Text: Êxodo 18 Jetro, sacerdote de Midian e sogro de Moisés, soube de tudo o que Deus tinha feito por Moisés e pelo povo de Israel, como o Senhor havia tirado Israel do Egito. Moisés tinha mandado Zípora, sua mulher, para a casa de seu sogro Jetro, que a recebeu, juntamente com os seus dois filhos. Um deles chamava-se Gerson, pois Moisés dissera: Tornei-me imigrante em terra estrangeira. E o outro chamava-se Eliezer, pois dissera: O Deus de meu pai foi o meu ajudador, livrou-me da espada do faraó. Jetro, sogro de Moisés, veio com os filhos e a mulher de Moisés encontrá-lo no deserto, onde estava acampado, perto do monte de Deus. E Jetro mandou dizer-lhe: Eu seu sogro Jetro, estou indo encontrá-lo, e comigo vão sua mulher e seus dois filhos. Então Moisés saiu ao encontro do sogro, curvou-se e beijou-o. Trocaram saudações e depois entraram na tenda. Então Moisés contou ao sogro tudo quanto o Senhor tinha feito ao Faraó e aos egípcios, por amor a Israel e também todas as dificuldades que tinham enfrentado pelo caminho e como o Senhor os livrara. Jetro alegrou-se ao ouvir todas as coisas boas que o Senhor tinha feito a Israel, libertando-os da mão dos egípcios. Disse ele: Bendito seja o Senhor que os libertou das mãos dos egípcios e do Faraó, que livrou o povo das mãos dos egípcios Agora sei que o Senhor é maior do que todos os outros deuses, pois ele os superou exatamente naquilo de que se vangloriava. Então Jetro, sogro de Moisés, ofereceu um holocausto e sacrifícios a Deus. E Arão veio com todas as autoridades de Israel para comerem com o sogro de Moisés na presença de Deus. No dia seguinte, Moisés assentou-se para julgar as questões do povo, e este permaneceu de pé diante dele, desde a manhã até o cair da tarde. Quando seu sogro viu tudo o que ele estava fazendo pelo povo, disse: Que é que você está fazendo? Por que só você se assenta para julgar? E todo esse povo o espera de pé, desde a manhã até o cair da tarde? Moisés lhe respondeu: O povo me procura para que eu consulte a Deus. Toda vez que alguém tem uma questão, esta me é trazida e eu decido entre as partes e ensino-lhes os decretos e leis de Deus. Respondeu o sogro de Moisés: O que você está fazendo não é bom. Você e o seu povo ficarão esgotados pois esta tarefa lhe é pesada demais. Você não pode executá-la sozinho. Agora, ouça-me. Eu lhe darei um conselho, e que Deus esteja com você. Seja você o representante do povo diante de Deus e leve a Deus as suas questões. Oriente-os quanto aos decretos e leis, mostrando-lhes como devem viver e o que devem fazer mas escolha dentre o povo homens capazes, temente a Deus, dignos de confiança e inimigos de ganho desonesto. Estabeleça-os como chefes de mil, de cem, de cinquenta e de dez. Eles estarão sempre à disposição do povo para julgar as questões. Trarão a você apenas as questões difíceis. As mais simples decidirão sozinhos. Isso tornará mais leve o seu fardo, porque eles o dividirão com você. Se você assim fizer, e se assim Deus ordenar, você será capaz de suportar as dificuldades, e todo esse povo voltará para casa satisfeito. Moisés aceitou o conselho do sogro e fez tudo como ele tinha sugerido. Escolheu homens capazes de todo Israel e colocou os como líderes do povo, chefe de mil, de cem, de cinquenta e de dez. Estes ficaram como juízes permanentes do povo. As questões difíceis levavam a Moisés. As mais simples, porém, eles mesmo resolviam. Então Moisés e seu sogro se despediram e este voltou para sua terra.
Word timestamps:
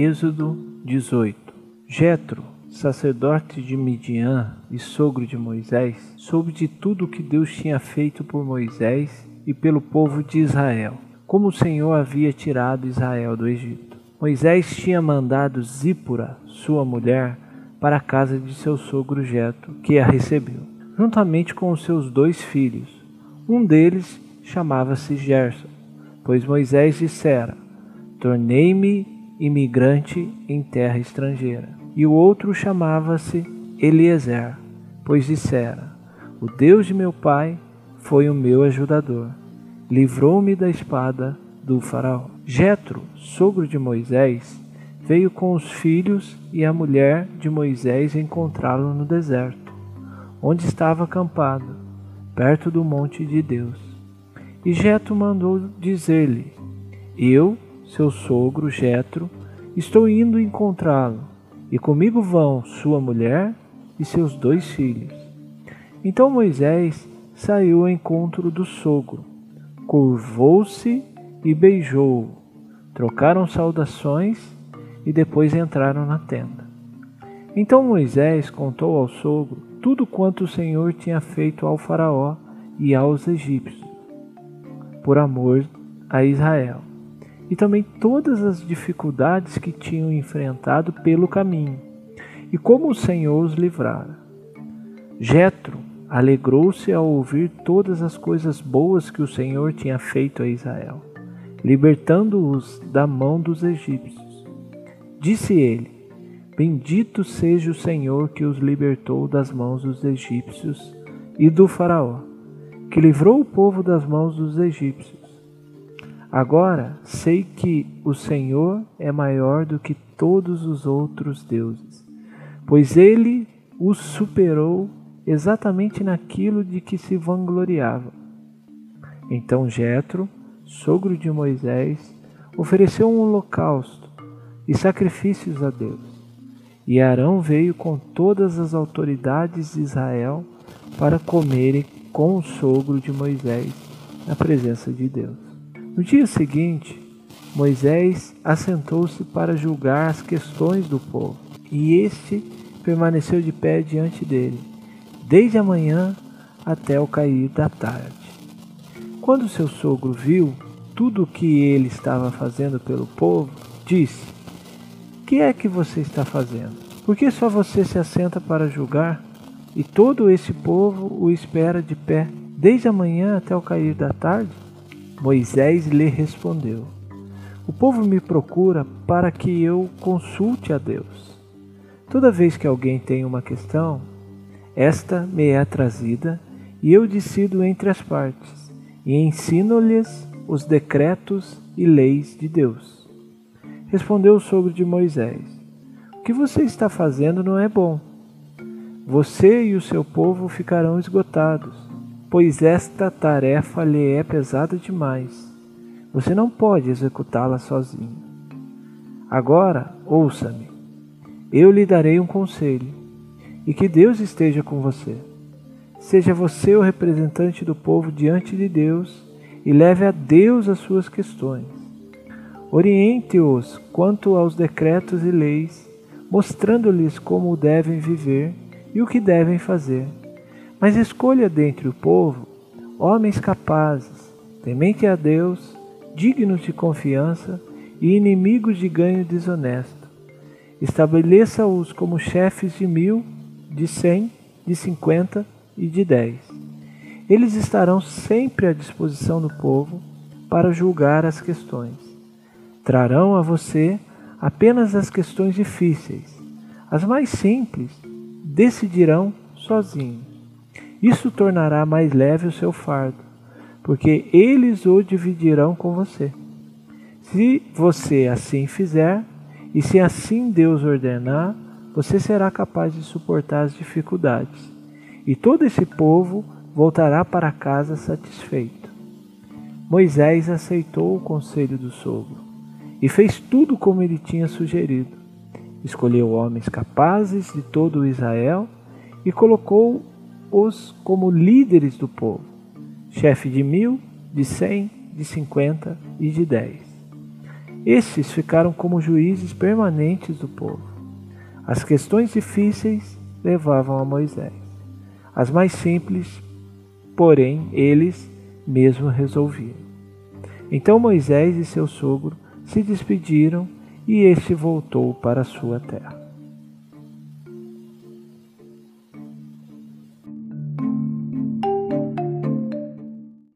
Êxodo 0.00 0.56
18 0.84 1.36
Jetro, 1.88 2.44
sacerdote 2.70 3.60
de 3.60 3.76
Midian 3.76 4.54
e 4.70 4.78
sogro 4.78 5.26
de 5.26 5.36
Moisés, 5.36 6.14
soube 6.16 6.52
de 6.52 6.68
tudo 6.68 7.04
o 7.06 7.08
que 7.08 7.20
Deus 7.20 7.52
tinha 7.52 7.80
feito 7.80 8.22
por 8.22 8.44
Moisés 8.44 9.28
e 9.44 9.52
pelo 9.52 9.80
povo 9.80 10.22
de 10.22 10.38
Israel, 10.38 10.94
como 11.26 11.48
o 11.48 11.52
Senhor 11.52 11.94
havia 11.94 12.32
tirado 12.32 12.86
Israel 12.86 13.36
do 13.36 13.48
Egito. 13.48 13.96
Moisés 14.20 14.76
tinha 14.76 15.02
mandado 15.02 15.60
Zípora, 15.64 16.36
sua 16.46 16.84
mulher, 16.84 17.36
para 17.80 17.96
a 17.96 18.00
casa 18.00 18.38
de 18.38 18.54
seu 18.54 18.76
sogro 18.76 19.24
Jetro, 19.24 19.74
que 19.82 19.98
a 19.98 20.06
recebeu, 20.06 20.60
juntamente 20.96 21.52
com 21.56 21.72
os 21.72 21.82
seus 21.82 22.08
dois 22.08 22.40
filhos. 22.40 23.04
Um 23.48 23.66
deles 23.66 24.20
chamava-se 24.44 25.16
Gerson, 25.16 25.66
pois 26.22 26.44
Moisés 26.44 27.00
dissera: 27.00 27.56
Tornei-me 28.20 29.17
imigrante 29.38 30.32
em 30.48 30.62
terra 30.62 30.98
estrangeira. 30.98 31.68
E 31.94 32.06
o 32.06 32.12
outro 32.12 32.52
chamava-se 32.54 33.44
Eliezer, 33.78 34.56
pois 35.04 35.26
dissera: 35.26 35.92
O 36.40 36.46
Deus 36.46 36.86
de 36.86 36.94
meu 36.94 37.12
pai 37.12 37.58
foi 37.98 38.28
o 38.28 38.34
meu 38.34 38.62
ajudador, 38.62 39.30
livrou-me 39.90 40.54
da 40.54 40.68
espada 40.68 41.38
do 41.62 41.80
faraó. 41.80 42.26
Jetro, 42.44 43.02
sogro 43.14 43.66
de 43.66 43.78
Moisés, 43.78 44.62
veio 45.00 45.30
com 45.30 45.52
os 45.52 45.70
filhos 45.70 46.36
e 46.52 46.64
a 46.64 46.72
mulher 46.72 47.28
de 47.38 47.50
Moisés 47.50 48.14
encontrá-lo 48.16 48.94
no 48.94 49.04
deserto, 49.04 49.72
onde 50.40 50.64
estava 50.64 51.04
acampado, 51.04 51.76
perto 52.34 52.70
do 52.70 52.84
monte 52.84 53.24
de 53.24 53.42
Deus. 53.42 53.78
E 54.64 54.72
Jetro 54.72 55.14
mandou 55.14 55.68
dizer-lhe: 55.78 56.52
Eu 57.16 57.56
seu 57.88 58.10
sogro 58.10 58.68
Jetro, 58.68 59.30
estou 59.76 60.08
indo 60.08 60.38
encontrá-lo, 60.38 61.20
e 61.70 61.78
comigo 61.78 62.20
vão 62.20 62.62
sua 62.62 63.00
mulher 63.00 63.54
e 63.98 64.04
seus 64.04 64.36
dois 64.36 64.66
filhos. 64.70 65.12
Então 66.04 66.30
Moisés 66.30 67.08
saiu 67.34 67.80
ao 67.80 67.88
encontro 67.88 68.50
do 68.50 68.64
sogro, 68.64 69.24
curvou-se 69.86 71.02
e 71.44 71.54
beijou-o. 71.54 72.36
Trocaram 72.94 73.46
saudações 73.46 74.38
e 75.06 75.12
depois 75.12 75.54
entraram 75.54 76.04
na 76.04 76.18
tenda. 76.18 76.66
Então 77.54 77.82
Moisés 77.82 78.50
contou 78.50 78.96
ao 78.96 79.08
sogro 79.08 79.62
tudo 79.80 80.04
quanto 80.06 80.44
o 80.44 80.48
Senhor 80.48 80.92
tinha 80.92 81.20
feito 81.20 81.64
ao 81.64 81.78
Faraó 81.78 82.36
e 82.78 82.94
aos 82.94 83.26
egípcios, 83.28 83.88
por 85.04 85.16
amor 85.16 85.64
a 86.10 86.24
Israel 86.24 86.88
e 87.50 87.56
também 87.56 87.82
todas 87.82 88.44
as 88.44 88.66
dificuldades 88.66 89.58
que 89.58 89.72
tinham 89.72 90.12
enfrentado 90.12 90.92
pelo 90.92 91.26
caminho 91.26 91.78
e 92.52 92.58
como 92.58 92.90
o 92.90 92.94
Senhor 92.94 93.44
os 93.44 93.54
livrara. 93.54 94.18
Jetro 95.20 95.78
alegrou-se 96.08 96.92
ao 96.92 97.06
ouvir 97.06 97.50
todas 97.64 98.02
as 98.02 98.16
coisas 98.16 98.60
boas 98.60 99.10
que 99.10 99.22
o 99.22 99.26
Senhor 99.26 99.72
tinha 99.72 99.98
feito 99.98 100.42
a 100.42 100.46
Israel, 100.46 101.02
libertando-os 101.62 102.80
da 102.92 103.06
mão 103.06 103.40
dos 103.40 103.62
egípcios. 103.62 104.46
Disse 105.20 105.54
ele: 105.54 105.90
Bendito 106.56 107.24
seja 107.24 107.70
o 107.70 107.74
Senhor 107.74 108.30
que 108.30 108.44
os 108.44 108.58
libertou 108.58 109.28
das 109.28 109.52
mãos 109.52 109.82
dos 109.82 110.04
egípcios 110.04 110.96
e 111.38 111.50
do 111.50 111.68
Faraó, 111.68 112.20
que 112.90 113.00
livrou 113.00 113.40
o 113.40 113.44
povo 113.44 113.82
das 113.82 114.06
mãos 114.06 114.36
dos 114.36 114.58
egípcios 114.58 115.17
Agora 116.30 116.98
sei 117.02 117.42
que 117.42 117.86
o 118.04 118.12
Senhor 118.12 118.82
é 118.98 119.10
maior 119.10 119.64
do 119.64 119.78
que 119.78 119.94
todos 119.94 120.66
os 120.66 120.84
outros 120.84 121.42
deuses, 121.42 122.06
pois 122.66 122.98
ele 122.98 123.48
os 123.80 123.96
superou 123.96 124.90
exatamente 125.26 126.04
naquilo 126.04 126.62
de 126.62 126.82
que 126.82 126.98
se 126.98 127.16
vangloriava. 127.16 128.12
Então 129.30 129.70
Jetro, 129.70 130.28
sogro 130.64 131.16
de 131.16 131.30
Moisés, 131.30 132.14
ofereceu 132.58 133.08
um 133.08 133.20
holocausto 133.20 134.10
e 134.66 134.76
sacrifícios 134.76 135.62
a 135.62 135.70
Deus. 135.70 136.18
E 136.86 137.00
Arão 137.00 137.40
veio 137.40 137.74
com 137.74 137.98
todas 137.98 138.58
as 138.58 138.74
autoridades 138.74 139.74
de 139.74 139.80
Israel 139.80 140.44
para 140.98 141.18
comerem 141.18 141.84
com 142.12 142.36
o 142.36 142.42
sogro 142.42 143.00
de 143.00 143.12
Moisés 143.12 143.72
na 144.26 144.34
presença 144.34 144.92
de 144.92 145.08
Deus. 145.08 145.47
No 145.98 146.04
dia 146.04 146.28
seguinte, 146.28 146.96
Moisés 147.56 148.32
assentou-se 148.44 149.24
para 149.24 149.56
julgar 149.56 150.10
as 150.10 150.22
questões 150.22 150.86
do 150.86 151.00
povo, 151.00 151.36
e 151.72 151.94
este 151.96 152.38
permaneceu 152.84 153.42
de 153.42 153.50
pé 153.50 153.82
diante 153.82 154.24
dele, 154.24 154.60
desde 155.24 155.58
a 155.58 155.62
manhã 155.64 156.14
até 156.64 157.00
o 157.00 157.08
cair 157.08 157.48
da 157.48 157.68
tarde. 157.68 158.14
Quando 159.20 159.48
seu 159.48 159.66
sogro 159.66 160.12
viu 160.12 160.54
tudo 160.94 161.24
o 161.24 161.26
que 161.26 161.62
ele 161.62 161.88
estava 161.88 162.30
fazendo 162.30 162.78
pelo 162.78 163.04
povo, 163.04 163.50
disse: 163.84 164.24
Que 165.26 165.40
é 165.40 165.52
que 165.52 165.66
você 165.66 165.98
está 165.98 166.24
fazendo? 166.24 166.76
Por 167.04 167.16
que 167.16 167.28
só 167.28 167.48
você 167.48 167.84
se 167.84 167.98
assenta 167.98 168.40
para 168.40 168.68
julgar? 168.68 169.20
E 169.74 169.82
todo 169.82 170.30
esse 170.30 170.52
povo 170.52 171.12
o 171.20 171.28
espera 171.28 171.82
de 171.82 171.96
pé, 171.96 172.28
desde 172.56 172.86
a 172.86 172.92
manhã 172.92 173.36
até 173.36 173.56
o 173.56 173.60
cair 173.60 173.94
da 173.94 174.10
tarde? 174.12 174.67
Moisés 175.20 175.86
lhe 175.86 176.06
respondeu: 176.06 176.86
O 177.66 177.72
povo 177.72 178.04
me 178.04 178.20
procura 178.20 178.86
para 179.06 179.30
que 179.30 179.62
eu 179.62 179.90
consulte 180.00 180.72
a 180.72 180.78
Deus. 180.78 181.36
Toda 182.08 182.30
vez 182.30 182.56
que 182.56 182.66
alguém 182.66 182.98
tem 182.98 183.24
uma 183.24 183.42
questão, 183.42 184.00
esta 184.76 185.26
me 185.26 185.48
é 185.48 185.64
trazida 185.64 186.40
e 186.80 186.92
eu 186.92 187.06
decido 187.06 187.64
entre 187.64 187.90
as 187.90 188.00
partes 188.00 188.72
e 189.04 189.14
ensino-lhes 189.14 190.28
os 190.46 190.64
decretos 190.64 191.60
e 191.76 191.84
leis 191.84 192.36
de 192.38 192.48
Deus. 192.48 193.08
Respondeu 193.88 194.36
o 194.36 194.40
sogro 194.40 194.72
de 194.72 194.84
Moisés: 194.84 195.42
O 196.14 196.22
que 196.22 196.32
você 196.32 196.62
está 196.62 196.88
fazendo 196.88 197.42
não 197.42 197.58
é 197.58 197.68
bom. 197.68 198.00
Você 199.04 199.64
e 199.64 199.74
o 199.74 199.80
seu 199.80 200.04
povo 200.04 200.48
ficarão 200.48 200.98
esgotados 200.98 201.88
pois 202.30 202.60
esta 202.60 203.10
tarefa 203.10 203.84
lhe 203.84 204.12
é 204.12 204.22
pesada 204.22 204.76
demais. 204.76 205.50
Você 206.12 206.34
não 206.34 206.50
pode 206.50 206.90
executá-la 206.90 207.58
sozinho. 207.58 208.28
Agora, 209.30 209.94
ouça-me. 210.04 210.68
Eu 211.50 211.70
lhe 211.70 211.86
darei 211.86 212.20
um 212.20 212.26
conselho, 212.26 212.88
e 213.66 213.72
que 213.72 213.88
Deus 213.88 214.20
esteja 214.20 214.62
com 214.62 214.80
você. 214.80 215.16
Seja 215.98 216.34
você 216.34 216.76
o 216.76 216.80
representante 216.80 217.64
do 217.64 217.74
povo 217.74 218.12
diante 218.12 218.56
de 218.56 218.68
Deus 218.68 219.26
e 219.64 219.72
leve 219.72 220.04
a 220.04 220.10
Deus 220.10 220.68
as 220.68 220.78
suas 220.78 221.08
questões. 221.08 221.66
Oriente-os 222.70 223.78
quanto 223.92 224.36
aos 224.36 224.54
decretos 224.54 225.24
e 225.24 225.30
leis, 225.30 225.88
mostrando-lhes 226.30 227.18
como 227.18 227.56
devem 227.56 227.98
viver 227.98 228.52
e 228.94 229.00
o 229.00 229.06
que 229.06 229.18
devem 229.18 229.58
fazer 229.58 230.06
mas 230.80 230.96
escolha 230.96 231.48
dentre 231.48 231.88
o 231.88 231.92
povo 231.92 232.46
homens 232.98 233.38
capazes, 233.38 234.32
temente 234.62 235.06
a 235.06 235.14
Deus, 235.16 235.76
dignos 236.14 236.62
de 236.62 236.72
confiança 236.72 237.60
e 238.00 238.16
inimigos 238.16 238.78
de 238.78 238.88
ganho 238.88 239.24
desonesto. 239.24 240.08
Estabeleça-os 240.80 241.92
como 241.92 242.18
chefes 242.18 242.76
de 242.78 242.86
mil, 242.86 243.24
de 243.70 243.86
cem, 243.86 244.30
de 244.66 244.74
cinquenta 244.74 245.44
e 245.76 245.86
de 245.86 246.04
dez. 246.04 246.36
Eles 247.28 247.54
estarão 247.54 248.00
sempre 248.00 248.66
à 248.66 248.72
disposição 248.72 249.40
do 249.40 249.50
povo 249.50 250.00
para 250.48 250.72
julgar 250.72 251.26
as 251.26 251.40
questões. 251.40 251.94
Trarão 252.84 253.36
a 253.36 253.42
você 253.42 253.98
apenas 254.40 254.94
as 254.94 255.10
questões 255.10 255.54
difíceis. 255.54 256.36
As 256.90 257.04
mais 257.04 257.28
simples 257.28 257.90
decidirão 258.44 259.32
sozinhos. 259.54 260.37
Isso 261.02 261.30
tornará 261.30 261.86
mais 261.86 262.12
leve 262.12 262.46
o 262.46 262.52
seu 262.52 262.72
fardo, 262.72 263.18
porque 263.82 264.28
eles 264.32 264.84
o 264.86 265.02
dividirão 265.02 265.74
com 265.74 265.94
você. 265.94 266.32
Se 267.22 267.62
você 267.74 268.26
assim 268.26 268.66
fizer, 268.66 269.22
e 269.74 269.82
se 269.82 270.00
assim 270.00 270.50
Deus 270.50 270.82
ordenar, 270.82 271.54
você 271.94 272.18
será 272.18 272.50
capaz 272.50 272.94
de 272.94 273.02
suportar 273.02 273.62
as 273.62 273.74
dificuldades, 273.74 274.72
e 275.26 275.36
todo 275.36 275.64
esse 275.64 275.84
povo 275.84 276.44
voltará 276.74 277.24
para 277.24 277.52
casa 277.52 277.96
satisfeito. 277.96 278.88
Moisés 279.90 280.50
aceitou 280.50 281.16
o 281.16 281.20
conselho 281.20 281.78
do 281.78 281.90
sogro 281.90 282.36
e 283.00 283.08
fez 283.08 283.38
tudo 283.38 283.76
como 283.76 284.02
ele 284.02 284.18
tinha 284.18 284.46
sugerido. 284.46 285.16
Escolheu 285.84 286.30
homens 286.30 286.68
capazes 286.68 287.52
de 287.52 287.62
todo 287.62 288.06
Israel 288.06 288.68
e 289.24 289.32
colocou 289.32 290.02
os 290.50 290.94
como 291.04 291.30
líderes 291.30 291.96
do 291.96 292.08
povo, 292.08 292.44
chefe 293.10 293.48
de 293.48 293.62
mil, 293.62 294.00
de 294.32 294.44
cem, 294.44 294.90
de 295.14 295.24
cinquenta 295.24 295.98
e 296.18 296.30
de 296.30 296.44
dez. 296.44 296.80
Estes 297.84 298.32
ficaram 298.32 298.72
como 298.72 299.00
juízes 299.00 299.52
permanentes 299.52 300.38
do 300.38 300.48
povo. 300.48 300.82
As 301.66 301.84
questões 301.84 302.32
difíceis 302.32 303.18
levavam 303.42 303.98
a 303.98 304.04
Moisés. 304.04 304.52
As 305.34 305.50
mais 305.50 305.72
simples, 305.72 306.42
porém, 307.16 307.68
eles 307.72 308.30
mesmo 308.66 309.08
resolviam. 309.08 309.76
Então 310.70 310.98
Moisés 310.98 311.56
e 311.56 311.64
seu 311.64 311.86
sogro 311.86 312.36
se 312.64 312.82
despediram 312.82 313.66
e 314.06 314.20
este 314.20 314.54
voltou 314.54 315.14
para 315.14 315.44
sua 315.44 315.80
terra. 315.80 316.17